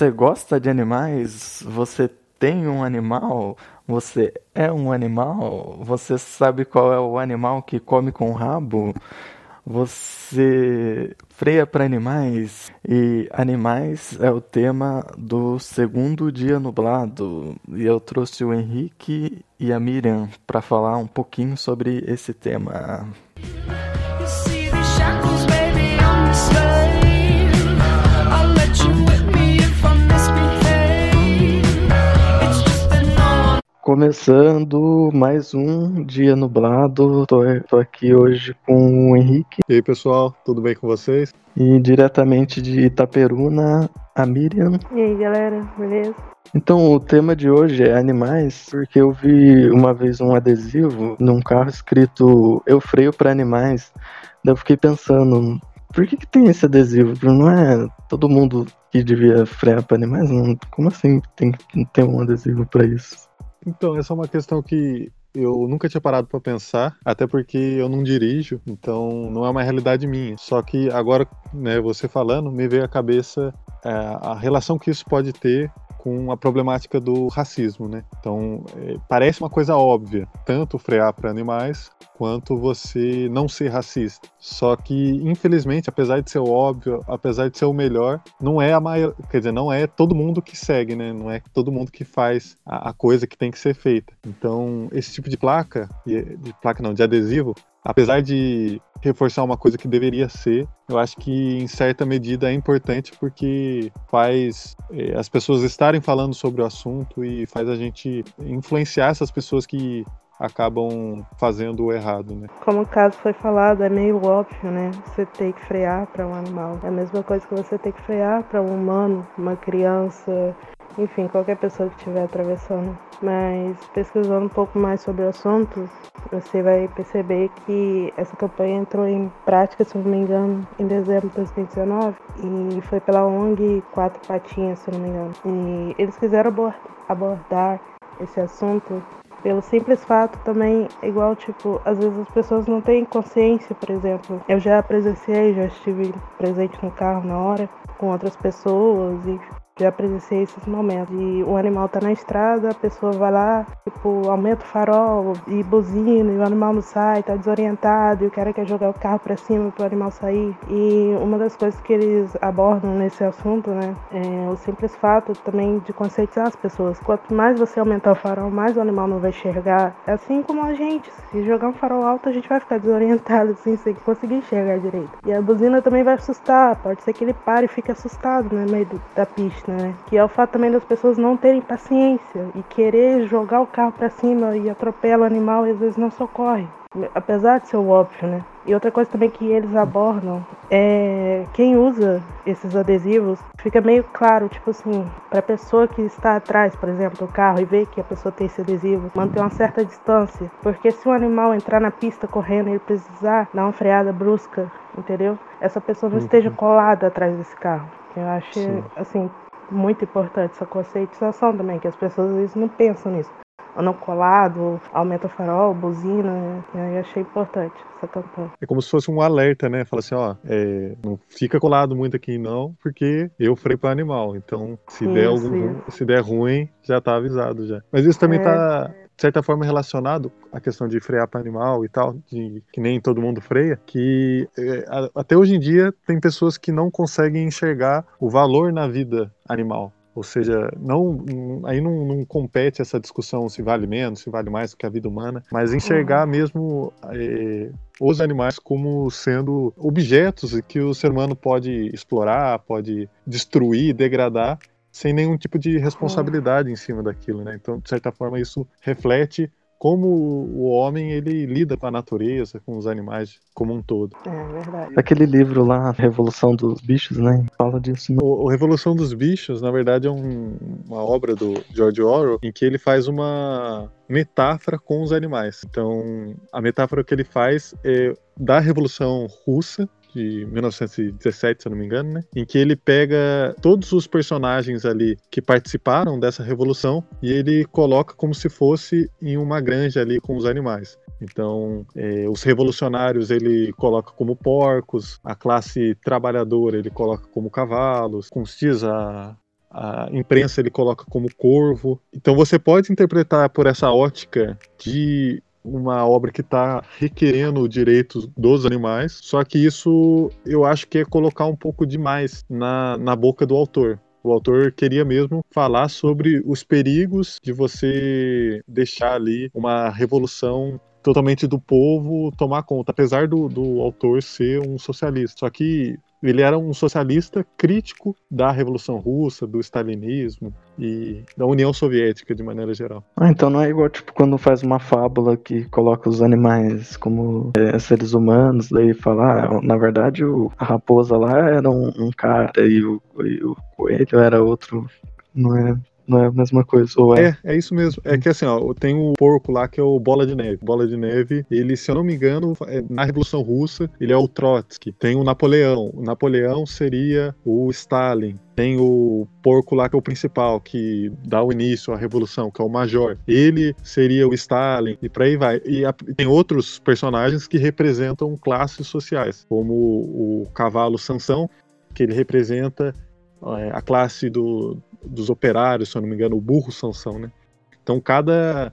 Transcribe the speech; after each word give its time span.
Você 0.00 0.10
gosta 0.10 0.60
de 0.60 0.70
animais? 0.70 1.62
Você 1.66 2.08
tem 2.38 2.68
um 2.68 2.84
animal? 2.84 3.56
Você 3.86 4.32
é 4.54 4.70
um 4.70 4.92
animal? 4.92 5.78
Você 5.82 6.16
sabe 6.16 6.64
qual 6.64 6.92
é 6.92 7.00
o 7.00 7.18
animal 7.18 7.62
que 7.62 7.80
come 7.80 8.12
com 8.12 8.30
o 8.30 8.32
rabo? 8.32 8.94
Você 9.64 11.14
freia 11.28 11.66
para 11.66 11.84
animais 11.84 12.70
e 12.86 13.28
animais 13.32 14.18
é 14.20 14.30
o 14.30 14.40
tema 14.40 15.06
do 15.16 15.58
segundo 15.58 16.32
dia 16.32 16.58
nublado. 16.58 17.56
E 17.68 17.84
eu 17.84 18.00
trouxe 18.00 18.44
o 18.44 18.52
Henrique 18.52 19.44
e 19.58 19.72
a 19.72 19.78
Miriam 19.78 20.28
para 20.46 20.60
falar 20.60 20.96
um 20.96 21.06
pouquinho 21.06 21.56
sobre 21.56 22.04
esse 22.06 22.32
tema. 22.32 23.06
Começando 33.90 35.10
mais 35.12 35.52
um 35.52 36.04
dia 36.04 36.36
nublado, 36.36 37.26
tô, 37.26 37.42
tô, 37.68 37.76
aqui 37.76 38.14
hoje 38.14 38.54
com 38.64 39.10
o 39.10 39.16
Henrique. 39.16 39.62
E 39.68 39.74
aí 39.74 39.82
pessoal, 39.82 40.32
tudo 40.44 40.62
bem 40.62 40.76
com 40.76 40.86
vocês? 40.86 41.34
E 41.56 41.80
diretamente 41.80 42.62
de 42.62 42.82
Itaperuna, 42.82 43.90
a 44.14 44.24
Miriam. 44.24 44.78
E 44.94 45.00
aí 45.00 45.16
galera, 45.16 45.68
beleza? 45.76 46.14
Então, 46.54 46.92
o 46.92 47.00
tema 47.00 47.34
de 47.34 47.50
hoje 47.50 47.82
é 47.82 47.98
animais, 47.98 48.68
porque 48.70 49.00
eu 49.00 49.10
vi 49.10 49.68
uma 49.70 49.92
vez 49.92 50.20
um 50.20 50.36
adesivo 50.36 51.16
num 51.18 51.40
carro 51.40 51.68
escrito 51.68 52.62
Eu 52.68 52.80
freio 52.80 53.12
para 53.12 53.32
animais. 53.32 53.92
Daí 54.44 54.52
eu 54.52 54.56
fiquei 54.56 54.76
pensando, 54.76 55.60
por 55.92 56.06
que, 56.06 56.16
que 56.16 56.28
tem 56.28 56.46
esse 56.46 56.64
adesivo? 56.64 57.12
Não 57.26 57.50
é 57.50 57.88
todo 58.08 58.28
mundo 58.28 58.68
que 58.92 59.02
devia 59.02 59.44
frear 59.44 59.82
para 59.82 59.96
animais? 59.96 60.30
Não, 60.30 60.56
como 60.70 60.86
assim 60.86 61.20
tem 61.34 61.50
que 61.50 61.84
ter 61.86 62.04
um 62.04 62.20
adesivo 62.20 62.64
para 62.64 62.86
isso? 62.86 63.29
Então, 63.66 63.96
essa 63.96 64.12
é 64.12 64.16
uma 64.16 64.28
questão 64.28 64.62
que 64.62 65.12
eu 65.34 65.66
nunca 65.68 65.88
tinha 65.88 66.00
parado 66.00 66.26
para 66.26 66.40
pensar, 66.40 66.96
até 67.04 67.26
porque 67.26 67.56
eu 67.56 67.88
não 67.88 68.02
dirijo, 68.02 68.60
então 68.66 69.30
não 69.30 69.44
é 69.44 69.50
uma 69.50 69.62
realidade 69.62 70.06
minha. 70.06 70.36
Só 70.36 70.60
que 70.62 70.90
agora, 70.90 71.26
né, 71.52 71.80
você 71.80 72.08
falando, 72.08 72.50
me 72.50 72.66
veio 72.66 72.84
à 72.84 72.88
cabeça 72.88 73.54
é, 73.84 73.90
a 73.90 74.34
relação 74.34 74.78
que 74.78 74.90
isso 74.90 75.04
pode 75.06 75.32
ter 75.32 75.70
com 76.02 76.32
a 76.32 76.36
problemática 76.36 76.98
do 76.98 77.28
racismo, 77.28 77.86
né? 77.86 78.02
Então, 78.18 78.64
é, 78.78 78.96
parece 79.06 79.40
uma 79.40 79.50
coisa 79.50 79.76
óbvia, 79.76 80.26
tanto 80.46 80.78
frear 80.78 81.12
para 81.12 81.30
animais 81.30 81.90
quanto 82.16 82.56
você 82.56 83.28
não 83.30 83.46
ser 83.46 83.68
racista. 83.68 84.26
Só 84.38 84.76
que, 84.76 85.10
infelizmente, 85.22 85.90
apesar 85.90 86.20
de 86.20 86.30
ser 86.30 86.38
óbvio, 86.38 87.04
apesar 87.06 87.50
de 87.50 87.58
ser 87.58 87.66
o 87.66 87.72
melhor, 87.72 88.18
não 88.40 88.62
é 88.62 88.72
a 88.72 88.80
maior, 88.80 89.14
quer 89.30 89.38
dizer, 89.38 89.52
não 89.52 89.70
é 89.70 89.86
todo 89.86 90.14
mundo 90.14 90.40
que 90.40 90.56
segue, 90.56 90.96
né? 90.96 91.12
Não 91.12 91.30
é 91.30 91.42
todo 91.52 91.72
mundo 91.72 91.92
que 91.92 92.04
faz 92.04 92.56
a, 92.64 92.90
a 92.90 92.92
coisa 92.94 93.26
que 93.26 93.36
tem 93.36 93.50
que 93.50 93.58
ser 93.58 93.74
feita. 93.74 94.14
Então, 94.26 94.88
esse 94.92 95.12
tipo 95.12 95.28
de 95.28 95.36
placa, 95.36 95.86
de 96.06 96.54
placa 96.62 96.82
não, 96.82 96.94
de 96.94 97.02
adesivo, 97.02 97.54
apesar 97.84 98.20
de 98.20 98.80
reforçar 99.02 99.42
uma 99.42 99.56
coisa 99.56 99.78
que 99.78 99.88
deveria 99.88 100.28
ser, 100.28 100.68
eu 100.88 100.98
acho 100.98 101.16
que 101.16 101.58
em 101.58 101.66
certa 101.66 102.04
medida 102.04 102.50
é 102.50 102.54
importante 102.54 103.12
porque 103.18 103.90
faz 104.10 104.76
eh, 104.92 105.16
as 105.16 105.28
pessoas 105.28 105.62
estarem 105.62 106.00
falando 106.00 106.34
sobre 106.34 106.60
o 106.60 106.66
assunto 106.66 107.24
e 107.24 107.46
faz 107.46 107.68
a 107.68 107.76
gente 107.76 108.22
influenciar 108.38 109.08
essas 109.08 109.30
pessoas 109.30 109.64
que 109.64 110.04
acabam 110.40 111.22
fazendo 111.36 111.84
o 111.84 111.92
errado, 111.92 112.34
né? 112.34 112.48
Como 112.64 112.80
o 112.80 112.86
caso 112.86 113.16
foi 113.18 113.34
falado, 113.34 113.84
é 113.84 113.90
meio 113.90 114.24
óbvio, 114.24 114.70
né? 114.70 114.90
Você 115.06 115.26
tem 115.26 115.52
que 115.52 115.60
frear 115.66 116.06
para 116.06 116.26
um 116.26 116.34
animal. 116.34 116.78
É 116.82 116.88
a 116.88 116.90
mesma 116.90 117.22
coisa 117.22 117.46
que 117.46 117.54
você 117.54 117.76
tem 117.76 117.92
que 117.92 118.00
frear 118.02 118.42
para 118.44 118.62
um 118.62 118.74
humano, 118.74 119.26
uma 119.36 119.54
criança, 119.54 120.56
enfim, 120.98 121.28
qualquer 121.28 121.58
pessoa 121.58 121.90
que 121.90 121.96
estiver 121.96 122.24
atravessando. 122.24 122.96
Mas 123.20 123.76
pesquisando 123.92 124.46
um 124.46 124.48
pouco 124.48 124.78
mais 124.78 125.02
sobre 125.02 125.24
o 125.24 125.28
assunto, 125.28 125.88
você 126.32 126.62
vai 126.62 126.88
perceber 126.88 127.50
que 127.66 128.12
essa 128.16 128.34
campanha 128.34 128.80
entrou 128.80 129.06
em 129.06 129.30
prática, 129.44 129.84
se 129.84 129.98
não 129.98 130.04
me 130.04 130.16
engano, 130.16 130.66
em 130.78 130.86
dezembro 130.86 131.28
de 131.28 131.34
2019 131.36 132.16
e 132.76 132.80
foi 132.82 132.98
pela 133.00 133.26
ONG 133.26 133.82
Quatro 133.92 134.26
Patinhas, 134.26 134.78
se 134.78 134.90
não 134.90 135.00
me 135.00 135.08
engano. 135.10 135.32
E 135.44 135.94
eles 135.98 136.16
quiseram 136.16 136.72
abordar 137.08 137.78
esse 138.20 138.40
assunto 138.40 139.02
pelo 139.42 139.62
simples 139.62 140.04
fato 140.04 140.38
também, 140.44 140.88
igual, 141.02 141.34
tipo, 141.36 141.80
às 141.84 141.98
vezes 141.98 142.18
as 142.18 142.28
pessoas 142.28 142.66
não 142.66 142.80
têm 142.80 143.04
consciência, 143.04 143.74
por 143.74 143.90
exemplo. 143.90 144.40
Eu 144.48 144.58
já 144.58 144.82
presenciei, 144.82 145.54
já 145.54 145.66
estive 145.66 146.12
presente 146.38 146.82
no 146.82 146.90
carro 146.90 147.26
na 147.26 147.38
hora 147.38 147.68
com 147.98 148.10
outras 148.10 148.36
pessoas 148.36 149.26
e 149.26 149.59
já 149.80 149.90
presenciei 149.90 150.42
esses 150.42 150.64
momentos. 150.66 151.14
E 151.18 151.42
o 151.42 151.56
animal 151.56 151.88
tá 151.88 152.00
na 152.00 152.12
estrada, 152.12 152.70
a 152.70 152.74
pessoa 152.74 153.12
vai 153.12 153.32
lá, 153.32 153.66
tipo, 153.84 154.28
aumenta 154.28 154.64
o 154.64 154.68
farol 154.68 155.32
e 155.46 155.62
buzina, 155.62 156.32
e 156.32 156.36
o 156.36 156.44
animal 156.44 156.74
não 156.74 156.82
sai, 156.82 157.22
tá 157.22 157.34
desorientado, 157.34 158.24
e 158.24 158.26
o 158.26 158.30
cara 158.30 158.52
quer 158.52 158.66
jogar 158.66 158.90
o 158.90 158.94
carro 158.94 159.18
para 159.18 159.36
cima 159.36 159.70
para 159.70 159.84
o 159.84 159.86
animal 159.86 160.10
sair. 160.10 160.54
E 160.68 161.16
uma 161.20 161.38
das 161.38 161.56
coisas 161.56 161.80
que 161.80 161.92
eles 161.92 162.36
abordam 162.40 162.94
nesse 162.94 163.24
assunto, 163.24 163.70
né, 163.70 163.94
é 164.12 164.50
o 164.50 164.56
simples 164.56 164.94
fato 164.96 165.32
também 165.42 165.78
de 165.78 165.92
conscientizar 165.92 166.46
as 166.46 166.56
pessoas. 166.56 166.98
Quanto 167.00 167.34
mais 167.34 167.58
você 167.58 167.80
aumentar 167.80 168.12
o 168.12 168.14
farol, 168.14 168.50
mais 168.50 168.76
o 168.76 168.80
animal 168.80 169.08
não 169.08 169.18
vai 169.18 169.30
enxergar. 169.30 169.94
É 170.06 170.12
assim 170.12 170.42
como 170.42 170.64
a 170.64 170.74
gente, 170.74 171.10
se 171.30 171.42
jogar 171.44 171.68
um 171.68 171.72
farol 171.72 172.04
alto, 172.04 172.28
a 172.28 172.32
gente 172.32 172.48
vai 172.48 172.60
ficar 172.60 172.78
desorientado, 172.78 173.52
assim, 173.52 173.76
sem 173.76 173.94
conseguir 173.94 174.34
enxergar 174.34 174.78
direito. 174.78 175.10
E 175.24 175.32
a 175.32 175.40
buzina 175.40 175.80
também 175.80 176.02
vai 176.02 176.14
assustar, 176.14 176.76
pode 176.76 177.02
ser 177.02 177.12
que 177.12 177.24
ele 177.24 177.32
pare 177.32 177.66
e 177.66 177.68
fique 177.68 177.90
assustado 177.90 178.54
né, 178.54 178.64
no 178.64 178.72
meio 178.72 178.88
da 179.14 179.24
pista 179.24 179.69
né? 179.70 179.94
Que 180.06 180.16
é 180.16 180.24
o 180.24 180.28
fato 180.28 180.50
também 180.50 180.70
das 180.70 180.84
pessoas 180.84 181.18
não 181.18 181.36
terem 181.36 181.60
paciência 181.60 182.48
e 182.54 182.62
querer 182.62 183.26
jogar 183.26 183.60
o 183.60 183.66
carro 183.66 183.92
para 183.92 184.10
cima 184.10 184.56
e 184.56 184.68
atropela 184.68 185.22
o 185.22 185.26
animal 185.26 185.66
e 185.66 185.70
às 185.70 185.78
vezes 185.78 185.96
não 185.96 186.10
socorre. 186.10 186.66
Apesar 187.14 187.60
de 187.60 187.68
ser 187.68 187.76
óbvio, 187.76 188.26
né? 188.26 188.44
E 188.66 188.74
outra 188.74 188.90
coisa 188.90 189.08
também 189.08 189.30
que 189.30 189.46
eles 189.46 189.74
abordam 189.76 190.44
é 190.70 191.44
quem 191.54 191.76
usa 191.76 192.20
esses 192.44 192.74
adesivos 192.74 193.38
fica 193.58 193.80
meio 193.80 194.04
claro, 194.12 194.48
tipo 194.48 194.70
assim, 194.70 195.06
para 195.28 195.40
pessoa 195.40 195.86
que 195.86 196.02
está 196.02 196.36
atrás, 196.36 196.74
por 196.74 196.88
exemplo, 196.88 197.26
do 197.26 197.32
carro 197.32 197.60
e 197.60 197.64
vê 197.64 197.86
que 197.86 198.00
a 198.00 198.04
pessoa 198.04 198.32
tem 198.32 198.48
esse 198.48 198.60
adesivo, 198.60 199.10
manter 199.14 199.38
uma 199.38 199.50
certa 199.50 199.84
distância, 199.84 200.50
porque 200.62 200.90
se 200.90 201.08
um 201.08 201.12
animal 201.12 201.54
entrar 201.54 201.80
na 201.80 201.90
pista 201.90 202.26
correndo 202.26 202.68
e 202.68 202.72
ele 202.72 202.78
precisar 202.80 203.48
dar 203.54 203.62
uma 203.62 203.72
freada 203.72 204.12
brusca, 204.12 204.70
entendeu? 204.98 205.38
Essa 205.60 205.80
pessoa 205.80 206.10
não 206.10 206.18
uhum. 206.18 206.24
esteja 206.24 206.50
colada 206.50 207.06
atrás 207.06 207.36
desse 207.36 207.54
carro. 207.56 207.88
Eu 208.16 208.26
acho, 208.28 208.52
Sim. 208.54 208.84
assim, 208.96 209.30
muito 209.70 210.04
importante 210.04 210.52
essa 210.52 210.66
conscientização 210.66 211.56
também, 211.56 211.78
que 211.78 211.88
as 211.88 211.96
pessoas 211.96 212.30
às 212.30 212.36
vezes 212.36 212.54
não 212.54 212.68
pensam 212.68 213.12
nisso. 213.12 213.30
Andam 213.76 213.94
colado, 213.94 214.80
aumenta 214.92 215.26
o 215.26 215.30
farol, 215.30 215.72
buzina, 215.72 216.62
né? 216.74 216.96
eu 216.96 217.00
achei 217.00 217.22
importante 217.22 217.74
essa 217.96 218.08
campanha. 218.08 218.50
É 218.60 218.66
como 218.66 218.82
se 218.82 218.90
fosse 218.90 219.10
um 219.10 219.20
alerta, 219.20 219.68
né? 219.68 219.84
Fala 219.84 220.00
assim, 220.00 220.14
ó, 220.14 220.34
é, 220.44 220.96
não 221.04 221.18
fica 221.28 221.60
colado 221.60 221.94
muito 221.94 222.16
aqui 222.16 222.36
não, 222.36 222.74
porque 222.82 223.30
eu 223.38 223.54
freio 223.54 223.78
para 223.78 223.90
animal. 223.90 224.34
Então, 224.34 224.76
se 224.88 225.04
isso, 225.04 225.14
der 225.14 225.26
algum, 225.26 225.70
isso. 225.70 225.98
se 225.98 226.04
der 226.04 226.20
ruim, 226.20 226.68
já 226.82 227.00
tá 227.00 227.16
avisado 227.16 227.64
já. 227.66 227.80
Mas 227.92 228.04
isso 228.04 228.18
também 228.18 228.40
é... 228.40 228.42
tá 228.42 228.90
de 229.20 229.22
certa 229.22 229.42
forma 229.42 229.66
relacionado 229.66 230.32
à 230.50 230.58
questão 230.58 230.88
de 230.88 230.98
frear 230.98 231.28
para 231.28 231.38
animal 231.38 231.84
e 231.84 231.90
tal, 231.90 232.16
de, 232.32 232.62
que 232.72 232.80
nem 232.80 232.98
todo 232.98 233.20
mundo 233.20 233.38
freia, 233.38 233.78
que 233.84 234.48
é, 234.58 234.86
até 235.14 235.36
hoje 235.36 235.54
em 235.56 235.60
dia 235.60 235.92
tem 236.06 236.18
pessoas 236.18 236.56
que 236.56 236.72
não 236.72 236.90
conseguem 236.90 237.44
enxergar 237.46 238.02
o 238.18 238.30
valor 238.30 238.72
na 238.72 238.88
vida 238.88 239.30
animal. 239.46 239.92
Ou 240.14 240.22
seja, 240.22 240.72
não, 240.78 241.22
aí 241.66 241.82
não, 241.82 242.06
não, 242.06 242.24
compete 242.24 242.80
essa 242.80 242.98
discussão 242.98 243.46
se 243.50 243.60
vale 243.60 243.86
menos, 243.86 244.20
se 244.20 244.30
vale 244.30 244.48
mais 244.48 244.70
do 244.70 244.78
que 244.78 244.86
a 244.86 244.90
vida 244.90 245.06
humana, 245.06 245.42
mas 245.52 245.74
enxergar 245.74 246.24
uhum. 246.24 246.30
mesmo 246.30 246.92
é, 247.12 247.70
os 248.00 248.22
animais 248.22 248.58
como 248.58 249.10
sendo 249.10 249.72
objetos 249.76 250.58
que 250.62 250.80
o 250.80 250.94
ser 250.94 251.10
humano 251.10 251.36
pode 251.36 251.90
explorar, 251.94 252.58
pode 252.60 253.06
destruir, 253.26 253.92
degradar, 253.92 254.58
sem 254.90 255.12
nenhum 255.12 255.36
tipo 255.36 255.58
de 255.58 255.78
responsabilidade 255.78 256.70
em 256.70 256.76
cima 256.76 257.02
daquilo, 257.02 257.42
né? 257.44 257.56
Então, 257.60 257.78
de 257.78 257.88
certa 257.88 258.10
forma, 258.10 258.40
isso 258.40 258.66
reflete 258.80 259.50
como 259.80 260.06
o 260.08 260.68
homem 260.68 261.10
ele 261.10 261.46
lida 261.46 261.74
com 261.74 261.86
a 261.86 261.90
natureza, 261.90 262.60
com 262.66 262.76
os 262.76 262.86
animais 262.86 263.40
como 263.54 263.72
um 263.72 263.82
todo. 263.82 264.14
É 264.26 264.52
verdade. 264.52 264.92
Aquele 264.94 265.24
livro 265.24 265.64
lá, 265.64 265.90
Revolução 265.92 266.54
dos 266.54 266.82
Bichos, 266.82 267.16
né? 267.16 267.46
Fala 267.56 267.80
disso. 267.80 268.12
Né? 268.12 268.18
O, 268.20 268.44
o 268.44 268.48
Revolução 268.50 268.94
dos 268.94 269.14
Bichos, 269.14 269.62
na 269.62 269.70
verdade, 269.70 270.06
é 270.06 270.10
um, 270.10 270.54
uma 270.86 271.02
obra 271.02 271.34
do 271.34 271.64
George 271.74 272.02
Orwell 272.02 272.38
em 272.42 272.52
que 272.52 272.62
ele 272.62 272.76
faz 272.76 273.08
uma 273.08 273.90
metáfora 274.06 274.78
com 274.78 275.02
os 275.02 275.12
animais. 275.12 275.62
Então, 275.66 276.34
a 276.52 276.60
metáfora 276.60 277.02
que 277.02 277.14
ele 277.14 277.24
faz 277.24 277.74
é 277.82 278.12
da 278.36 278.60
Revolução 278.60 279.26
Russa, 279.46 279.88
de 280.14 280.46
1917, 280.46 281.62
se 281.62 281.68
eu 281.68 281.70
não 281.70 281.78
me 281.78 281.86
engano, 281.86 282.12
né? 282.12 282.24
Em 282.34 282.44
que 282.44 282.58
ele 282.58 282.76
pega 282.76 283.54
todos 283.60 283.92
os 283.92 284.06
personagens 284.06 284.84
ali 284.84 285.16
que 285.30 285.40
participaram 285.40 286.18
dessa 286.18 286.42
revolução 286.42 287.04
e 287.22 287.32
ele 287.32 287.64
coloca 287.66 288.14
como 288.14 288.34
se 288.34 288.48
fosse 288.48 289.10
em 289.20 289.36
uma 289.36 289.60
granja 289.60 290.00
ali 290.00 290.20
com 290.20 290.36
os 290.36 290.44
animais. 290.44 290.98
Então, 291.20 291.86
é, 291.94 292.28
os 292.28 292.42
revolucionários 292.42 293.30
ele 293.30 293.72
coloca 293.74 294.10
como 294.12 294.34
porcos, 294.34 295.20
a 295.22 295.34
classe 295.34 295.94
trabalhadora 296.02 296.78
ele 296.78 296.90
coloca 296.90 297.26
como 297.28 297.50
cavalos, 297.50 298.30
dias 298.58 298.82
a, 298.82 299.36
a 299.70 300.08
imprensa 300.12 300.60
ele 300.60 300.70
coloca 300.70 301.04
como 301.04 301.28
corvo. 301.36 302.00
Então 302.12 302.34
você 302.34 302.58
pode 302.58 302.92
interpretar 302.92 303.48
por 303.50 303.66
essa 303.66 303.90
ótica 303.90 304.58
de 304.78 305.42
uma 305.64 306.06
obra 306.06 306.32
que 306.32 306.40
está 306.40 306.82
requerendo 306.98 307.68
direitos 307.68 308.26
dos 308.36 308.64
animais, 308.64 309.18
só 309.22 309.44
que 309.44 309.58
isso 309.58 310.30
eu 310.44 310.64
acho 310.64 310.86
que 310.86 310.98
é 310.98 311.04
colocar 311.04 311.46
um 311.46 311.56
pouco 311.56 311.86
demais 311.86 312.44
na, 312.48 312.96
na 312.98 313.14
boca 313.14 313.46
do 313.46 313.54
autor. 313.54 314.00
O 314.22 314.32
autor 314.32 314.72
queria 314.72 315.04
mesmo 315.04 315.42
falar 315.50 315.88
sobre 315.88 316.42
os 316.44 316.62
perigos 316.62 317.38
de 317.42 317.52
você 317.52 318.62
deixar 318.68 319.14
ali 319.14 319.50
uma 319.54 319.88
revolução 319.88 320.78
totalmente 321.02 321.46
do 321.46 321.58
povo 321.58 322.30
tomar 322.36 322.62
conta, 322.62 322.92
apesar 322.92 323.26
do, 323.26 323.48
do 323.48 323.80
autor 323.80 324.22
ser 324.22 324.60
um 324.60 324.78
socialista. 324.78 325.40
Só 325.40 325.50
que 325.50 325.98
ele 326.22 326.42
era 326.42 326.58
um 326.58 326.72
socialista 326.72 327.44
crítico 327.56 328.16
da 328.30 328.50
Revolução 328.50 328.98
Russa, 328.98 329.46
do 329.46 329.60
stalinismo 329.60 330.52
e 330.78 331.22
da 331.36 331.46
União 331.46 331.72
Soviética 331.72 332.34
de 332.34 332.42
maneira 332.42 332.74
geral. 332.74 333.04
Ah, 333.16 333.30
então 333.30 333.50
não 333.50 333.62
é 333.62 333.70
igual 333.70 333.88
tipo 333.88 334.12
quando 334.12 334.36
faz 334.38 334.62
uma 334.62 334.78
fábula 334.78 335.36
que 335.36 335.64
coloca 335.66 336.08
os 336.08 336.22
animais 336.22 336.96
como 336.96 337.52
é, 337.56 337.78
seres 337.78 338.12
humanos, 338.12 338.68
daí 338.70 338.94
fala, 338.94 339.44
ah, 339.44 339.60
na 339.62 339.76
verdade 339.76 340.24
o, 340.24 340.50
a 340.58 340.64
raposa 340.64 341.16
lá 341.16 341.50
era 341.50 341.70
um, 341.70 341.88
um 341.98 342.10
cara 342.10 342.52
e 342.58 342.82
o, 342.84 343.00
e 343.20 343.42
o 343.44 343.56
coelho 343.76 344.18
era 344.18 344.42
outro. 344.42 344.86
Não 345.34 345.56
é 345.56 345.78
não 346.10 346.24
é 346.24 346.26
a 346.26 346.32
mesma 346.32 346.64
coisa, 346.64 346.92
ou 346.96 347.16
é? 347.16 347.38
É, 347.44 347.52
é 347.52 347.56
isso 347.56 347.74
mesmo. 347.74 348.02
É 348.04 348.18
que 348.18 348.28
assim, 348.28 348.44
ó, 348.44 348.74
tem 348.74 348.96
o 348.96 349.12
porco 349.14 349.52
lá 349.52 349.68
que 349.68 349.80
é 349.80 349.82
o 349.82 349.98
Bola 349.98 350.26
de 350.26 350.34
Neve. 350.34 350.58
Bola 350.62 350.86
de 350.86 350.96
Neve, 350.96 351.46
ele, 351.50 351.76
se 351.76 351.90
eu 351.90 351.94
não 351.94 352.04
me 352.04 352.14
engano, 352.14 352.56
é, 352.66 352.82
na 352.90 353.04
Revolução 353.04 353.40
Russa, 353.40 353.88
ele 354.00 354.12
é 354.12 354.16
o 354.16 354.26
Trotsky. 354.26 354.92
Tem 354.92 355.16
o 355.16 355.22
Napoleão. 355.22 355.90
O 355.94 356.02
Napoleão 356.02 356.66
seria 356.66 357.34
o 357.44 357.70
Stalin. 357.70 358.38
Tem 358.56 358.78
o 358.78 359.26
porco 359.42 359.74
lá 359.74 359.88
que 359.88 359.94
é 359.94 359.98
o 359.98 360.02
principal, 360.02 360.60
que 360.60 361.10
dá 361.26 361.42
o 361.42 361.52
início 361.52 361.94
à 361.94 361.96
revolução, 361.96 362.50
que 362.50 362.60
é 362.60 362.64
o 362.64 362.68
Major. 362.68 363.16
Ele 363.26 363.74
seria 363.82 364.28
o 364.28 364.34
Stalin, 364.34 364.98
e 365.00 365.08
por 365.08 365.22
aí 365.22 365.36
vai. 365.36 365.62
E 365.64 365.84
a, 365.84 365.92
tem 365.92 366.26
outros 366.26 366.78
personagens 366.78 367.46
que 367.46 367.56
representam 367.56 368.36
classes 368.36 368.86
sociais, 368.86 369.46
como 369.48 369.72
o, 369.72 370.42
o 370.42 370.50
cavalo 370.50 370.98
Sansão, 370.98 371.48
que 371.94 372.02
ele 372.02 372.12
representa 372.12 372.94
é, 373.58 373.70
a 373.72 373.80
classe 373.80 374.28
do, 374.28 374.76
dos 375.04 375.30
operários, 375.30 375.90
se 375.90 375.96
eu 375.96 376.02
não 376.02 376.08
me 376.08 376.14
engano, 376.14 376.36
o 376.36 376.40
burro 376.40 376.70
Sansão, 376.70 377.18
né? 377.18 377.30
Então 377.82 378.00
cada 378.00 378.72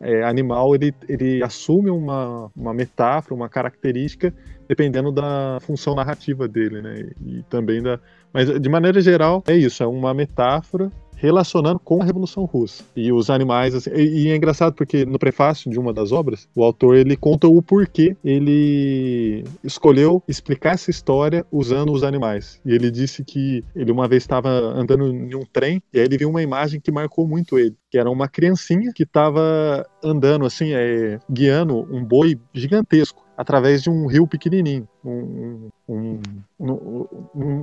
é, 0.00 0.22
animal 0.22 0.74
ele, 0.74 0.94
ele 1.08 1.42
assume 1.42 1.90
uma, 1.90 2.50
uma 2.56 2.72
metáfora, 2.72 3.34
uma 3.34 3.48
característica, 3.48 4.32
dependendo 4.68 5.10
da 5.10 5.58
função 5.60 5.94
narrativa 5.94 6.46
dele, 6.46 6.80
né? 6.80 7.10
E, 7.20 7.38
e 7.38 7.42
também 7.44 7.82
da. 7.82 7.98
Mas 8.32 8.48
de 8.60 8.68
maneira 8.68 9.00
geral 9.00 9.42
é 9.46 9.56
isso, 9.56 9.82
é 9.82 9.86
uma 9.86 10.14
metáfora 10.14 10.90
relacionando 11.18 11.78
com 11.78 12.00
a 12.00 12.04
Revolução 12.04 12.44
Russa. 12.44 12.84
E 12.96 13.12
os 13.12 13.28
animais, 13.28 13.74
assim, 13.74 13.90
e, 13.90 14.24
e, 14.24 14.28
é 14.30 14.36
engraçado 14.36 14.74
porque 14.74 15.04
no 15.04 15.18
prefácio 15.18 15.70
de 15.70 15.78
uma 15.78 15.92
das 15.92 16.12
obras, 16.12 16.48
o 16.54 16.64
autor 16.64 16.96
ele 16.96 17.16
conta 17.16 17.48
o 17.48 17.60
porquê 17.60 18.16
ele 18.24 19.44
escolheu 19.62 20.22
explicar 20.28 20.74
essa 20.74 20.90
história 20.90 21.44
usando 21.50 21.92
os 21.92 22.02
animais. 22.02 22.60
E 22.64 22.72
ele 22.72 22.90
disse 22.90 23.24
que 23.24 23.64
ele 23.74 23.90
uma 23.90 24.08
vez 24.08 24.22
estava 24.22 24.48
andando 24.48 25.08
em 25.08 25.34
um 25.34 25.44
trem 25.52 25.82
e 25.92 25.98
aí 25.98 26.04
ele 26.04 26.18
viu 26.18 26.30
uma 26.30 26.42
imagem 26.42 26.80
que 26.80 26.90
marcou 26.90 27.26
muito 27.26 27.58
ele, 27.58 27.76
que 27.90 27.98
era 27.98 28.10
uma 28.10 28.28
criancinha 28.28 28.92
que 28.94 29.02
estava 29.02 29.86
andando 30.02 30.44
assim, 30.44 30.72
é, 30.74 31.18
guiando 31.30 31.78
um 31.94 32.04
boi 32.04 32.38
gigantesco 32.52 33.26
através 33.36 33.82
de 33.82 33.88
um 33.88 34.06
rio 34.06 34.26
pequenininho, 34.26 34.86
um, 35.04 35.70
um, 35.88 36.20
um, 36.58 37.06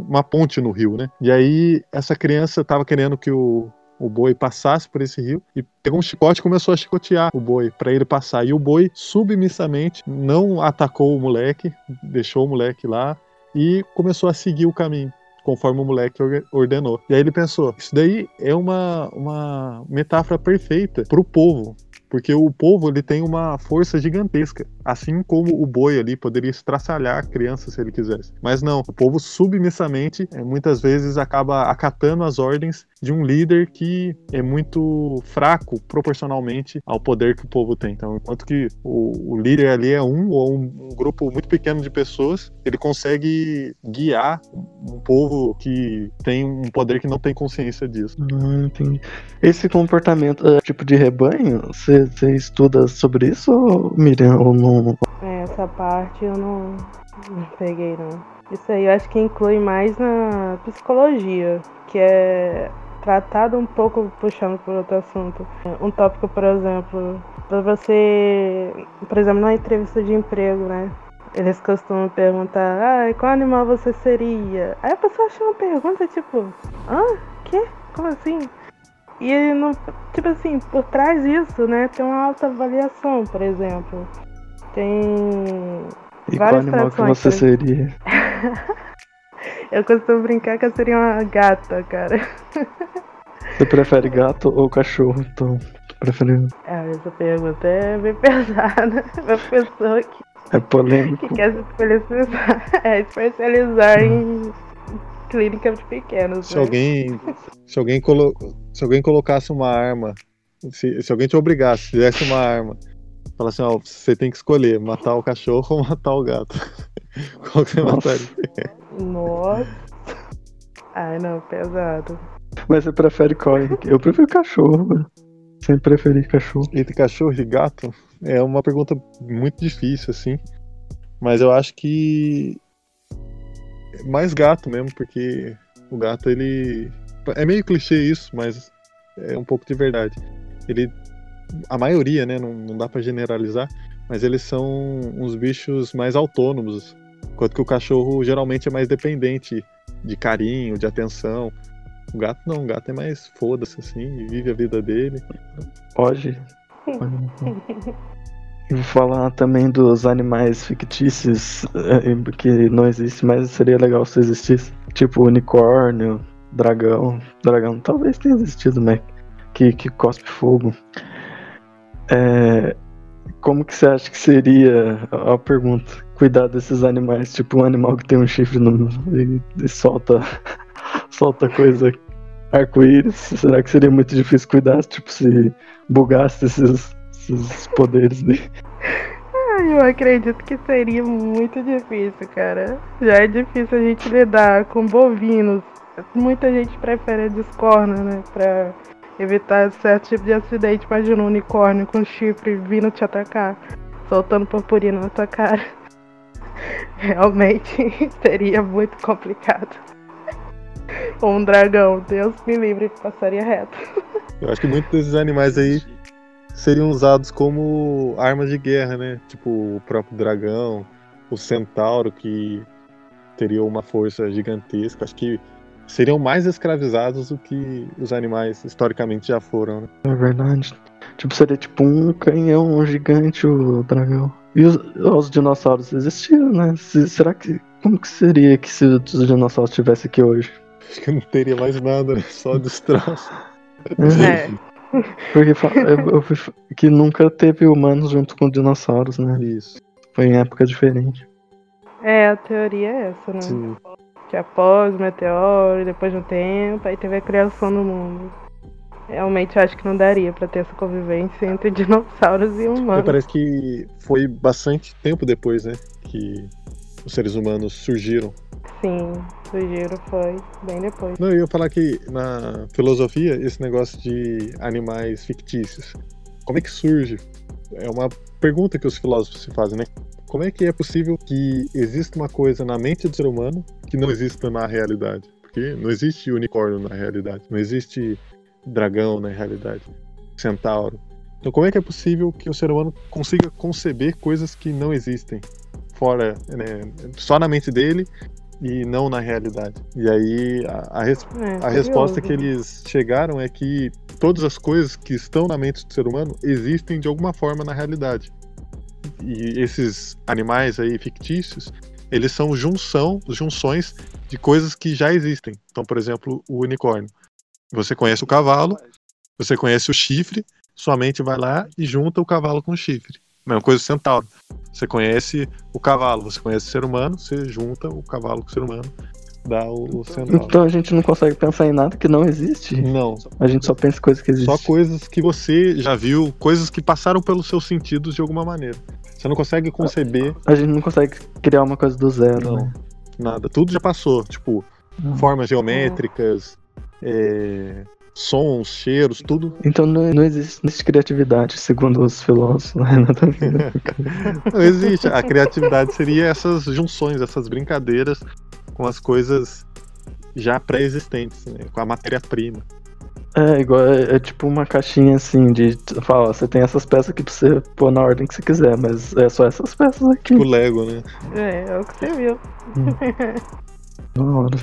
uma 0.08 0.24
ponte 0.24 0.62
no 0.62 0.72
rio, 0.72 0.96
né? 0.98 1.10
E 1.22 1.32
aí 1.32 1.84
essa 1.92 2.16
criança 2.16 2.62
estava 2.62 2.86
querendo 2.86 3.18
que 3.18 3.30
o, 3.30 3.70
o 4.00 4.10
boi 4.10 4.34
passasse 4.34 4.90
por 4.90 5.02
esse 5.02 5.22
rio 5.22 5.42
e 5.56 5.62
pegou 5.84 6.00
um 6.00 6.02
chicote 6.02 6.40
e 6.40 6.44
começou 6.44 6.74
a 6.74 6.78
chicotear 6.78 7.30
o 7.34 7.40
boi 7.40 7.70
para 7.72 7.92
ele 7.92 8.06
passar. 8.06 8.46
E 8.48 8.54
o 8.54 8.60
boi 8.60 8.90
submissamente 8.94 10.02
não 10.08 10.62
atacou 10.62 11.16
o 11.16 11.20
moleque, 11.20 11.74
deixou 12.02 12.46
o 12.46 12.50
moleque 12.50 12.88
lá 12.88 13.18
e 13.54 13.84
começou 13.94 14.30
a 14.30 14.34
seguir 14.34 14.66
o 14.66 14.74
caminho 14.74 15.12
conforme 15.46 15.80
o 15.80 15.86
moleque 15.86 16.22
ordenou. 16.52 17.00
E 17.08 17.14
aí 17.14 17.20
ele 17.22 17.32
pensou: 17.32 17.74
isso 17.78 17.94
daí 17.94 18.28
é 18.40 18.54
uma, 18.54 19.08
uma 19.14 19.86
metáfora 19.88 20.38
perfeita 20.38 21.04
para 21.08 21.20
o 21.20 21.24
povo, 21.24 21.78
porque 22.10 22.34
o 22.34 22.52
povo 22.52 22.90
ele 22.90 23.04
tem 23.04 23.22
uma 23.22 23.58
força 23.60 24.00
gigantesca, 24.00 24.66
assim 24.86 25.24
como 25.24 25.62
o 25.62 25.66
boi 25.66 26.00
ali 26.00 26.16
poderia 26.16 26.52
estraçalhar 26.52 27.18
a 27.18 27.24
criança 27.24 27.72
se 27.72 27.82
ele 27.82 27.92
quisesse. 27.92 28.32
Mas 28.42 28.62
não, 28.62 28.82
o 28.88 28.94
povo 28.94 29.20
submissamente 29.20 30.30
é, 30.32 30.44
muitas 30.44 30.82
vezes 30.82 31.18
acaba 31.18 31.64
acatando 31.64 32.24
as 32.24 32.38
ordens 32.38 32.86
de 33.02 33.12
um 33.12 33.24
líder 33.24 33.72
que 33.72 34.16
é 34.32 34.42
muito 34.42 35.22
fraco 35.26 35.82
proporcionalmente 35.88 36.80
ao 36.86 37.00
poder 37.00 37.36
que 37.36 37.46
o 37.46 37.48
povo 37.48 37.76
tem. 37.76 37.94
Então, 37.94 38.16
enquanto 38.16 38.46
que 38.46 38.68
o, 38.84 39.34
o 39.34 39.42
líder 39.42 39.70
ali 39.70 39.92
é 39.92 40.02
um 40.02 40.30
ou 40.30 40.54
um, 40.54 40.64
um, 40.64 40.96
grupo 40.96 41.32
muito 41.32 41.48
pequeno 41.48 41.82
de 41.82 41.90
pessoas, 41.90 42.52
ele 42.64 42.78
consegue 42.78 43.76
guiar 43.84 44.40
um 44.54 45.00
povo 45.00 45.56
que 45.56 46.12
tem 46.24 46.46
um 46.46 46.70
poder 46.72 47.00
que 47.00 47.08
não 47.08 47.18
tem 47.18 47.34
consciência 47.34 47.88
disso. 47.88 48.18
Ah, 48.22 48.66
entendi. 48.66 49.02
Esse 49.42 49.68
comportamento, 49.68 50.48
é, 50.48 50.62
tipo 50.62 50.86
de 50.86 50.96
rebanho, 50.96 51.62
você 51.68 52.36
estuda 52.36 52.88
sobre 52.88 53.30
isso, 53.30 53.94
Miriam, 53.98 54.38
ou 54.38 54.54
não? 54.54 54.75
É, 55.22 55.42
essa 55.44 55.68
parte 55.68 56.26
eu 56.26 56.38
não, 56.38 56.76
não 57.30 57.46
peguei, 57.58 57.96
não. 57.98 58.20
Isso 58.52 58.72
aí 58.72 58.86
eu 58.86 58.94
acho 58.94 59.10
que 59.10 59.20
inclui 59.20 59.60
mais 59.60 59.98
na 59.98 60.58
psicologia, 60.64 61.62
que 61.88 61.98
é 61.98 62.70
tratado 63.02 63.58
um 63.58 63.66
pouco 63.66 64.12
puxando 64.20 64.60
por 64.60 64.76
outro 64.76 64.98
assunto. 64.98 65.46
Um 65.82 65.92
tópico, 65.92 66.28
por 66.28 66.44
exemplo, 66.44 67.22
para 67.48 67.62
você, 67.62 68.74
por 69.08 69.18
exemplo, 69.18 69.42
na 69.42 69.54
entrevista 69.54 70.04
de 70.04 70.14
emprego, 70.14 70.66
né? 70.66 70.92
Eles 71.34 71.60
costumam 71.60 72.08
perguntar, 72.10 72.80
ah, 72.82 73.14
qual 73.14 73.32
animal 73.32 73.66
você 73.66 73.92
seria? 73.94 74.78
Aí 74.82 74.92
a 74.92 74.98
pessoa 74.98 75.28
acha 75.28 75.44
uma 75.44 75.54
pergunta 75.54 76.08
tipo, 76.08 76.46
hã? 76.88 77.02
Que? 77.46 77.68
Como 77.94 78.08
assim? 78.08 78.50
E 79.20 79.54
não, 79.54 79.72
tipo 80.14 80.28
assim, 80.28 80.60
por 80.60 80.84
trás 80.84 81.24
disso, 81.24 81.68
né, 81.68 81.88
tem 81.88 82.06
uma 82.06 82.26
alta 82.26 82.48
avaliação, 82.48 83.24
por 83.26 83.42
exemplo. 83.42 84.06
Tem 84.76 85.02
e 86.32 86.38
várias 86.38 86.66
qual 86.66 86.82
animal 86.82 86.92
que 86.92 87.02
você 87.02 87.32
seria? 87.32 87.96
Eu 89.72 89.84
costumo 89.84 90.22
brincar 90.22 90.58
que 90.58 90.66
eu 90.66 90.76
seria 90.76 90.98
uma 90.98 91.24
gata, 91.24 91.84
cara. 91.84 92.28
Você 93.58 93.66
prefere 93.66 94.10
gato 94.10 94.50
ou 94.50 94.70
cachorro, 94.70 95.22
então? 95.22 95.60
Prefere... 96.00 96.48
Ah, 96.66 96.86
essa 96.88 97.12
pergunta 97.12 97.68
é 97.68 97.98
bem 97.98 98.14
pesada. 98.22 99.04
Uma 99.24 99.38
pessoa 99.38 100.02
que, 100.02 100.24
é 100.52 100.60
polêmico. 100.60 101.28
que 101.28 101.36
quer 101.36 101.52
se 101.52 101.60
especializar, 101.60 102.66
é, 102.84 103.00
especializar 103.02 104.04
em 104.04 104.54
clínica 105.30 105.72
de 105.72 105.84
pequenos. 105.86 106.48
Se 106.48 106.56
né? 106.56 106.62
alguém, 106.62 107.20
se 107.66 107.80
alguém, 107.80 108.00
colo, 108.00 108.34
se 108.74 108.84
alguém 108.84 109.02
colocasse 109.02 109.52
uma 109.52 109.70
arma, 109.70 110.14
se, 110.72 111.02
se 111.02 111.12
alguém 111.12 111.28
te 111.28 111.36
obrigasse, 111.36 111.90
se 111.90 111.98
desse 111.98 112.24
uma 112.26 112.38
arma, 112.38 112.78
fala 113.38 113.50
assim, 113.50 113.62
ó, 113.62 113.78
você 113.78 114.16
tem 114.16 114.30
que 114.30 114.38
escolher 114.38 114.80
matar 114.80 115.16
o 115.16 115.24
cachorro 115.24 115.78
ou 115.78 115.84
matar 115.84 116.14
o 116.14 116.24
gato. 116.24 116.56
Qual 117.52 117.66
que 117.66 117.72
você 117.72 117.82
mataria? 117.82 118.28
Nossa. 119.00 119.86
Ai, 120.94 121.20
não, 121.20 121.42
pesado. 121.42 122.18
Mas 122.70 122.86
você 122.86 122.92
prefere 122.92 123.36
qual? 123.36 123.58
Eu 123.86 124.00
prefiro 124.00 124.28
cachorro, 124.28 124.88
mano. 124.88 125.12
Sempre 125.62 125.82
preferi 125.82 126.26
cachorro. 126.28 126.70
Entre 126.74 126.94
cachorro 126.94 127.34
e 127.34 127.46
gato? 127.46 127.94
É 128.24 128.42
uma 128.42 128.64
pergunta 128.64 128.96
muito 129.22 129.58
difícil, 129.60 130.12
assim. 130.12 130.38
Mas 131.22 131.42
eu 131.42 131.52
acho 131.52 131.74
que. 131.76 132.58
Mais 134.06 134.34
gato 134.34 134.70
mesmo, 134.70 134.94
porque 134.96 135.56
o 135.92 135.98
gato, 135.98 136.30
ele. 136.30 136.92
É 137.36 137.46
meio 137.46 137.64
clichê 137.64 138.04
isso, 138.04 138.36
mas 138.36 138.72
é 139.18 139.38
um 139.38 139.44
pouco 139.44 139.66
de 139.66 139.74
verdade. 139.74 140.16
Ele. 140.68 140.90
A 141.70 141.78
maioria, 141.78 142.26
né? 142.26 142.38
Não, 142.40 142.54
não 142.54 142.78
dá 142.78 142.88
para 142.88 143.02
generalizar, 143.02 143.68
mas 144.10 144.24
eles 144.24 144.42
são 144.42 145.00
uns 145.16 145.36
bichos 145.36 145.94
mais 145.94 146.16
autônomos 146.16 146.96
Enquanto 147.36 147.56
que 147.56 147.62
o 147.62 147.66
cachorro 147.66 148.24
geralmente 148.24 148.70
é 148.70 148.72
mais 148.72 148.88
dependente 148.88 149.64
de 150.04 150.16
carinho, 150.16 150.78
de 150.78 150.86
atenção. 150.86 151.52
O 152.14 152.18
gato 152.18 152.40
não, 152.46 152.64
o 152.64 152.66
gato 152.66 152.90
é 152.92 152.94
mais 152.94 153.28
foda-se 153.36 153.80
assim, 153.80 154.28
vive 154.28 154.52
a 154.52 154.54
vida 154.54 154.82
dele. 154.82 155.22
Pode. 155.96 156.40
E 158.70 158.74
vou 158.74 158.84
falar 158.84 159.32
também 159.32 159.70
dos 159.70 160.06
animais 160.06 160.66
fictícios 160.66 161.66
eh, 161.76 162.32
que 162.38 162.70
não 162.70 162.88
existem, 162.88 163.28
mas 163.28 163.52
seria 163.52 163.78
legal 163.78 164.06
se 164.06 164.20
existisse. 164.20 164.72
Tipo 164.94 165.28
unicórnio, 165.28 166.26
dragão. 166.54 167.20
Dragão 167.44 167.80
talvez 167.80 168.18
tenha 168.18 168.36
existido, 168.36 168.82
mas 168.82 169.02
que, 169.54 169.74
que 169.74 169.90
cospe 169.90 170.30
fogo. 170.30 170.74
É, 172.10 172.76
como 173.42 173.64
que 173.64 173.76
você 173.76 173.88
acha 173.88 174.10
que 174.10 174.18
seria 174.18 175.00
a 175.12 175.38
pergunta? 175.38 175.92
Cuidar 176.16 176.48
desses 176.48 176.84
animais, 176.84 177.34
tipo 177.34 177.60
um 177.60 177.66
animal 177.66 177.98
que 177.98 178.06
tem 178.06 178.18
um 178.18 178.28
chifre 178.28 178.60
no, 178.60 178.90
e, 179.14 179.42
e 179.64 179.68
solta, 179.68 180.20
solta 181.10 181.50
coisa 181.50 181.92
arco-íris. 182.52 183.16
Será 183.16 183.62
que 183.62 183.70
seria 183.70 183.92
muito 183.92 184.16
difícil 184.16 184.48
cuidar? 184.48 184.84
Tipo, 184.84 185.12
se 185.12 185.54
bugasse 185.90 186.46
esses, 186.46 186.96
esses 187.12 187.68
poderes 187.68 188.24
dele. 188.24 188.52
Eu 189.70 189.82
acredito 189.82 190.44
que 190.44 190.58
seria 190.66 191.04
muito 191.04 191.62
difícil, 191.64 192.28
cara. 192.34 192.78
Já 193.02 193.14
é 193.24 193.28
difícil 193.28 193.78
a 193.78 193.82
gente 193.82 194.10
lidar 194.10 194.66
com 194.66 194.86
bovinos. 194.86 195.64
Muita 196.14 196.52
gente 196.52 196.78
prefere 196.80 197.24
a 197.24 197.28
discorna, 197.30 197.96
né? 198.04 198.24
Pra 198.34 198.74
evitar 199.20 199.72
certo 199.72 200.10
tipo 200.10 200.24
de 200.24 200.34
acidente. 200.34 200.86
Imagina 200.86 201.24
um 201.24 201.28
unicórnio 201.28 201.86
com 201.86 202.04
chifre 202.04 202.56
vindo 202.56 202.92
te 202.92 203.04
atacar, 203.04 203.58
soltando 204.10 204.46
purpurina 204.46 205.00
na 205.00 205.10
tua 205.10 205.28
cara. 205.28 205.66
Realmente 206.98 208.10
seria 208.22 208.62
muito 208.62 208.96
complicado. 209.02 209.76
Ou 211.22 211.32
um 211.32 211.44
dragão, 211.44 212.04
Deus 212.08 212.36
me 212.46 212.58
livre, 212.58 212.92
passaria 213.02 213.44
reto. 213.44 213.78
Eu 214.42 214.50
acho 214.50 214.62
que 214.62 214.68
muitos 214.68 214.92
desses 214.92 215.16
animais 215.16 215.58
aí 215.58 215.82
seriam 216.54 216.90
usados 216.90 217.32
como 217.32 218.16
armas 218.18 218.50
de 218.50 218.58
guerra, 218.58 218.98
né? 218.98 219.22
Tipo 219.28 219.50
o 219.50 219.82
próprio 219.86 220.18
dragão, 220.18 220.86
o 221.30 221.38
centauro 221.38 222.12
que 222.12 222.62
teria 223.38 223.64
uma 223.64 223.82
força 223.82 224.30
gigantesca. 224.32 225.06
Acho 225.06 225.16
que 225.16 225.40
seriam 225.88 226.18
mais 226.20 226.46
escravizados 226.46 227.30
do 227.30 227.38
que 227.38 227.88
os 228.00 228.12
animais 228.14 228.64
historicamente 228.64 229.28
já 229.28 229.40
foram. 229.40 229.82
Né? 229.82 229.88
É 230.06 230.16
verdade. 230.16 230.74
Tipo, 231.18 231.34
seria 231.34 231.56
tipo 231.58 231.84
um 231.84 232.12
canhão 232.14 232.86
gigante 232.86 233.46
o 233.48 233.84
dragão. 233.84 234.32
E 234.56 234.64
os, 234.64 234.76
os 234.96 235.30
dinossauros 235.30 235.92
existiram, 235.94 236.52
né? 236.52 236.74
Se, 236.78 237.08
será 237.10 237.34
que. 237.34 237.60
Como 237.84 238.00
que 238.00 238.08
seria 238.08 238.58
que 238.58 238.70
se 238.70 238.86
os 238.86 239.28
dinossauros 239.28 239.70
estivessem 239.72 240.10
aqui 240.10 240.24
hoje? 240.24 240.52
Acho 240.90 241.02
que 241.02 241.12
não 241.12 241.22
teria 241.22 241.56
mais 241.56 241.80
nada, 241.82 242.16
né? 242.16 242.22
Só 242.22 242.58
destroço. 242.60 243.32
É. 244.00 244.50
Porque 245.34 245.52
eu, 245.52 246.10
eu 246.16 246.22
fui- 246.22 246.54
que 246.76 246.90
nunca 246.90 247.30
teve 247.30 247.68
humanos 247.68 248.12
junto 248.12 248.36
com 248.38 248.50
dinossauros, 248.50 249.18
né? 249.20 249.38
Isso. 249.44 249.78
Foi 250.14 250.26
em 250.26 250.38
época 250.38 250.66
diferente. 250.66 251.28
É, 252.02 252.30
a 252.30 252.36
teoria 252.38 252.88
é 252.90 253.02
essa, 253.10 253.34
né? 253.34 253.42
Sim. 253.42 253.76
Que 254.30 254.38
após 254.38 254.94
o 254.94 254.98
meteoro, 254.98 255.82
e 255.82 255.86
depois 255.86 256.12
de 256.12 256.18
um 256.18 256.24
tempo, 256.24 256.88
aí 256.88 256.98
teve 256.98 257.18
a 257.18 257.22
criação 257.22 257.72
do 257.72 257.84
mundo. 257.84 258.32
Realmente 259.08 259.56
eu 259.56 259.62
acho 259.62 259.78
que 259.78 259.86
não 259.86 259.96
daria 259.96 260.34
pra 260.34 260.48
ter 260.48 260.60
essa 260.60 260.74
convivência 260.74 261.46
entre 261.46 261.70
dinossauros 261.72 262.60
e 262.60 262.68
humanos. 262.68 263.06
parece 263.06 263.28
que 263.28 263.88
foi 264.00 264.28
bastante 264.28 264.96
tempo 264.96 265.26
depois, 265.26 265.66
né? 265.66 265.74
Que 266.02 266.48
os 267.06 267.14
seres 267.14 267.36
humanos 267.36 267.74
surgiram. 267.74 268.34
Sim, 268.82 269.14
giro 269.54 269.98
foi 270.10 270.36
bem 270.64 270.82
depois. 270.82 271.18
Não, 271.20 271.30
eu 271.30 271.40
ia 271.40 271.48
falar 271.48 271.70
que 271.70 272.00
na 272.10 272.68
filosofia, 272.74 273.36
esse 273.36 273.62
negócio 273.62 274.00
de 274.00 274.54
animais 274.60 275.24
fictícios, 275.24 275.94
como 276.46 276.58
é 276.58 276.62
que 276.62 276.70
surge? 276.70 277.18
É 277.74 277.90
uma 277.90 278.10
pergunta 278.40 278.78
que 278.78 278.88
os 278.88 278.98
filósofos 278.98 279.42
se 279.42 279.52
fazem, 279.52 279.78
né? 279.80 279.86
Como 280.28 280.44
é 280.44 280.52
que 280.52 280.66
é 280.66 280.72
possível 280.72 281.18
que 281.18 281.66
exista 281.74 282.18
uma 282.20 282.28
coisa 282.28 282.66
na 282.66 282.78
mente 282.78 283.08
do 283.08 283.16
ser 283.16 283.26
humano 283.26 283.64
que 283.88 283.96
não 283.98 284.10
exista 284.12 284.50
na 284.50 284.66
realidade? 284.66 285.30
Porque 285.42 285.74
não 285.76 285.90
existe 285.90 286.32
unicórnio 286.32 286.80
na 286.80 286.94
realidade, 286.94 287.44
não 287.50 287.58
existe 287.58 288.18
dragão 288.66 289.20
na 289.20 289.30
realidade, 289.30 289.82
centauro. 290.38 291.00
Então, 291.40 291.52
como 291.52 291.66
é 291.68 291.72
que 291.72 291.78
é 291.78 291.82
possível 291.82 292.32
que 292.32 292.50
o 292.50 292.54
ser 292.54 292.72
humano 292.72 292.94
consiga 293.10 293.50
conceber 293.52 294.16
coisas 294.18 294.56
que 294.56 294.74
não 294.74 294.92
existem 294.94 295.40
fora, 295.94 296.34
né, 296.50 296.82
só 297.16 297.38
na 297.40 297.48
mente 297.48 297.70
dele 297.72 298.06
e 298.62 298.84
não 298.84 299.10
na 299.10 299.20
realidade? 299.20 299.76
E 299.96 300.10
aí 300.10 300.66
a, 300.68 301.00
a 301.00 301.04
res- 301.04 301.26
É, 301.40 301.66
a 301.66 301.70
resposta 301.70 302.20
que 302.20 302.34
eles 302.34 302.84
chegaram 302.88 303.40
é 303.40 303.48
que 303.48 303.92
todas 304.20 304.44
as 304.44 304.58
coisas 304.58 304.96
que 304.96 305.14
estão 305.14 305.48
na 305.48 305.58
mente 305.58 305.86
do 305.86 305.94
ser 305.94 306.08
humano 306.08 306.36
existem 306.44 307.00
de 307.00 307.08
alguma 307.08 307.32
forma 307.32 307.64
na 307.64 307.74
realidade. 307.74 308.32
E 309.24 309.60
esses 309.60 310.18
animais 310.28 310.80
aí 310.80 310.98
fictícios, 310.98 311.72
eles 312.12 312.32
são 312.32 312.56
junção, 312.56 313.20
junções 313.30 313.96
de 314.28 314.38
coisas 314.38 314.76
que 314.76 314.96
já 314.96 315.14
existem. 315.14 315.54
Então, 315.72 315.84
por 315.84 315.98
exemplo, 315.98 316.44
o 316.48 316.64
unicórnio. 316.64 317.10
Você 317.72 317.96
conhece 317.96 318.24
o 318.24 318.28
cavalo, 318.28 318.78
você 319.38 319.58
conhece 319.58 319.90
o 319.90 319.94
chifre, 319.94 320.46
sua 320.76 320.96
mente 320.96 321.24
vai 321.24 321.38
lá 321.38 321.68
e 321.78 321.86
junta 321.86 322.22
o 322.22 322.26
cavalo 322.26 322.62
com 322.62 322.72
o 322.72 322.78
chifre. 322.78 323.20
Mesma 323.46 323.62
coisa 323.62 323.82
o 323.82 323.86
centauro. 323.86 324.28
Você 324.74 324.88
conhece 324.88 325.48
o 325.72 325.80
cavalo, 325.80 326.24
você 326.24 326.40
conhece 326.40 326.68
o 326.68 326.72
ser 326.72 326.84
humano, 326.84 327.18
você 327.18 327.46
junta 327.46 327.88
o 327.88 328.02
cavalo 328.04 328.42
com 328.42 328.50
o 328.50 328.52
ser 328.52 328.62
humano, 328.62 328.92
dá 329.48 329.64
o, 329.66 330.00
o 330.00 330.04
centauro. 330.04 330.44
Então 330.46 330.64
a 330.64 330.68
gente 330.68 330.94
não 330.94 331.02
consegue 331.02 331.36
pensar 331.36 331.68
em 331.68 331.72
nada 331.72 331.96
que 331.96 332.08
não 332.08 332.26
existe. 332.26 332.80
Não, 332.82 333.16
A 333.40 333.48
gente 333.48 333.66
só 333.66 333.74
pensa 333.74 333.98
em 333.98 334.02
coisas 334.02 334.24
que 334.24 334.32
existem. 334.32 334.58
Só 334.58 334.64
coisas 334.64 335.08
que 335.08 335.22
você 335.22 335.76
já 335.78 335.96
viu, 335.96 336.34
coisas 336.40 336.70
que 336.70 336.82
passaram 336.82 337.22
pelos 337.22 337.48
seus 337.48 337.66
sentidos 337.66 338.16
de 338.16 338.22
alguma 338.22 338.44
maneira. 338.44 338.78
Você 339.18 339.28
não 339.28 339.36
consegue 339.36 339.72
conceber 339.72 340.36
A 340.46 340.54
gente 340.54 340.68
não 340.70 340.82
consegue 340.82 341.18
criar 341.42 341.64
uma 341.64 341.78
coisa 341.78 341.98
do 341.98 342.10
zero, 342.10 342.42
Não. 342.42 342.56
né? 342.58 342.74
nada. 343.18 343.50
Tudo 343.50 343.72
já 343.72 343.80
passou. 343.80 344.24
Tipo, 344.24 344.64
Não. 345.02 345.16
formas 345.18 345.48
geométricas, 345.50 346.58
é, 347.02 347.84
sons, 348.16 348.70
cheiros, 348.70 349.22
tudo. 349.26 349.54
Então 349.64 349.86
não, 349.86 350.14
não 350.14 350.24
existe, 350.24 350.64
não 350.64 350.70
existe 350.70 350.86
criatividade, 350.86 351.60
segundo 351.60 352.02
os 352.02 352.24
filósofos. 352.24 352.74
Não 352.76 352.88
é 352.88 352.98
nada 352.98 353.20
a 353.22 353.30
ver. 353.30 353.74
Não 354.54 354.62
existe. 354.62 355.08
A 355.08 355.22
criatividade 355.22 355.94
seria 355.94 356.26
essas 356.26 356.64
junções, 356.64 357.22
essas 357.22 357.48
brincadeiras 357.50 358.24
com 358.76 358.86
as 358.86 359.00
coisas 359.00 359.66
já 360.36 360.60
pré-existentes, 360.60 361.46
né? 361.46 361.66
com 361.74 361.82
a 361.82 361.86
matéria-prima. 361.86 362.62
É, 363.38 363.60
igual, 363.60 363.86
é, 363.88 364.16
é 364.16 364.20
tipo 364.20 364.48
uma 364.48 364.66
caixinha 364.66 365.18
assim 365.18 365.52
de. 365.52 365.78
Fala, 366.02 366.30
ó, 366.30 366.34
você 366.34 366.48
tem 366.48 366.62
essas 366.62 366.86
peças 366.86 367.10
aqui 367.10 367.22
pra 367.22 367.34
você 367.34 367.62
pôr 367.76 367.92
na 367.92 368.02
ordem 368.02 368.26
que 368.26 368.34
você 368.34 368.42
quiser, 368.42 368.78
mas 368.78 369.16
é 369.18 369.28
só 369.28 369.46
essas 369.46 369.76
peças 369.76 370.08
aqui. 370.10 370.36
O 370.36 370.44
Lego, 370.44 370.86
né? 370.86 371.04
É, 371.34 371.66
é 371.70 371.80
o 371.80 371.84
que 371.84 372.00
você 372.00 372.14
viu. 372.14 372.40
Da 374.14 374.24
hora. 374.24 374.58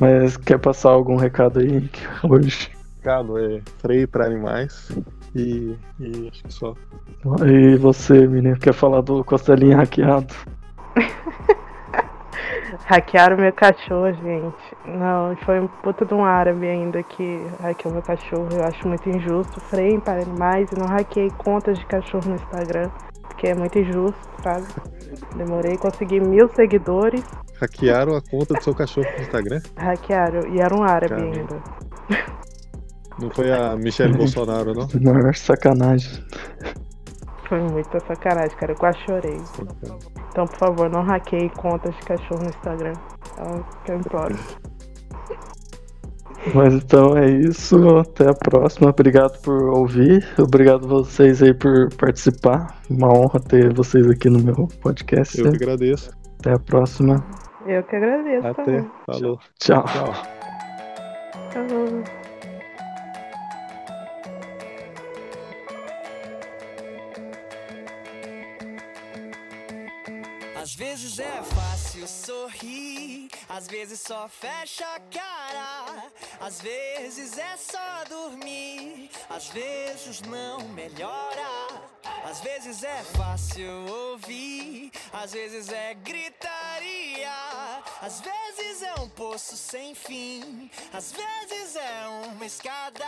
Mas 0.00 0.36
quer 0.36 0.58
passar 0.58 0.90
algum 0.90 1.14
recado 1.14 1.60
aí 1.60 1.88
hoje? 2.28 2.70
Recado 2.96 3.38
é 3.38 3.60
freio 3.78 4.08
para 4.08 4.26
animais 4.26 4.90
e, 5.34 5.76
e 6.00 6.28
acho 6.28 6.42
que 6.42 6.52
só. 6.52 6.74
E 7.46 7.76
você, 7.76 8.26
menino, 8.26 8.58
quer 8.58 8.74
falar 8.74 9.00
do 9.02 9.22
costelinha 9.22 9.76
hackeado? 9.76 10.34
Hackearam 12.88 13.36
meu 13.36 13.52
cachorro, 13.52 14.12
gente. 14.12 14.76
Não, 14.86 15.36
foi 15.44 15.58
um 15.58 15.66
puta 15.66 16.04
de 16.04 16.14
um 16.14 16.24
árabe 16.24 16.68
ainda 16.68 17.02
que 17.02 17.44
hackeou 17.60 17.92
meu 17.92 18.02
cachorro. 18.02 18.48
Eu 18.52 18.62
acho 18.62 18.86
muito 18.86 19.08
injusto. 19.10 19.60
Freiem 19.60 19.98
para 19.98 20.22
animais 20.22 20.70
e 20.70 20.78
não 20.78 20.86
hackeei 20.86 21.30
contas 21.30 21.76
de 21.80 21.86
cachorro 21.86 22.28
no 22.28 22.36
Instagram. 22.36 22.88
Porque 23.22 23.48
é 23.48 23.54
muito 23.56 23.76
injusto, 23.76 24.20
sabe? 24.40 24.66
Demorei, 25.34 25.76
consegui 25.76 26.20
mil 26.20 26.48
seguidores. 26.54 27.24
Hackearam 27.60 28.14
a 28.14 28.22
conta 28.22 28.54
do 28.54 28.62
seu 28.62 28.72
cachorro 28.72 29.08
no 29.16 29.22
Instagram? 29.22 29.60
Hackearam. 29.76 30.46
E 30.54 30.60
era 30.60 30.72
um 30.72 30.84
árabe 30.84 31.08
Caramba. 31.08 31.36
ainda. 31.36 31.62
Não 33.18 33.30
foi 33.30 33.50
a 33.50 33.74
Michelle 33.74 34.14
Bolsonaro, 34.16 34.72
não? 34.72 34.86
Maior 35.02 35.34
sacanagem. 35.34 36.24
Foi 37.48 37.58
muita 37.58 37.98
sacanagem, 37.98 38.56
cara. 38.56 38.72
Eu 38.72 38.76
quase 38.76 38.98
chorei. 39.00 39.40
Então, 40.36 40.46
por 40.46 40.58
favor, 40.58 40.90
não 40.90 41.00
hackeie 41.00 41.48
contas 41.48 41.96
de 41.96 42.02
cachorro 42.02 42.42
no 42.42 42.50
Instagram. 42.50 42.92
É 43.38 43.42
o 43.42 43.64
que 43.82 43.90
eu 43.90 43.96
imploro. 43.96 44.36
Mas 46.54 46.74
então 46.74 47.16
é 47.16 47.26
isso. 47.26 47.96
Até 47.96 48.28
a 48.28 48.34
próxima. 48.34 48.90
Obrigado 48.90 49.40
por 49.40 49.70
ouvir. 49.70 50.28
Obrigado 50.38 50.86
vocês 50.86 51.42
aí 51.42 51.54
por 51.54 51.88
participar. 51.94 52.82
Uma 52.90 53.08
honra 53.08 53.40
ter 53.40 53.72
vocês 53.72 54.06
aqui 54.10 54.28
no 54.28 54.40
meu 54.40 54.68
podcast. 54.82 55.40
Eu 55.40 55.52
que 55.52 55.56
agradeço. 55.56 56.10
Até 56.38 56.52
a 56.52 56.58
próxima. 56.58 57.24
Eu 57.66 57.82
que 57.84 57.96
agradeço 57.96 58.46
Até. 58.46 58.62
também. 58.62 58.90
Falou. 59.06 59.38
Tchau. 59.58 59.84
Tchau. 59.86 60.14
Falou. 61.50 62.25
Às 70.66 70.74
vezes 70.74 71.20
é 71.20 71.42
fácil 71.44 72.08
sorrir, 72.08 73.28
às 73.48 73.68
vezes 73.68 74.00
só 74.00 74.28
fecha 74.28 74.84
a 74.84 74.98
cara, 74.98 76.10
às 76.40 76.60
vezes 76.60 77.38
é 77.38 77.56
só 77.56 78.02
dormir, 78.08 79.08
às 79.30 79.46
vezes 79.50 80.22
não 80.22 80.66
melhora, 80.70 81.46
Às 82.24 82.40
vezes 82.40 82.82
é 82.82 83.04
fácil 83.16 83.70
ouvir, 83.88 84.90
às 85.12 85.32
vezes 85.32 85.68
é 85.68 85.94
gritaria, 85.94 87.30
às 88.02 88.20
vezes 88.20 88.82
é 88.82 88.94
um 88.94 89.08
poço 89.08 89.56
sem 89.56 89.94
fim, 89.94 90.68
às 90.92 91.12
vezes 91.12 91.76
é 91.76 92.08
uma 92.08 92.44
escada 92.44 93.06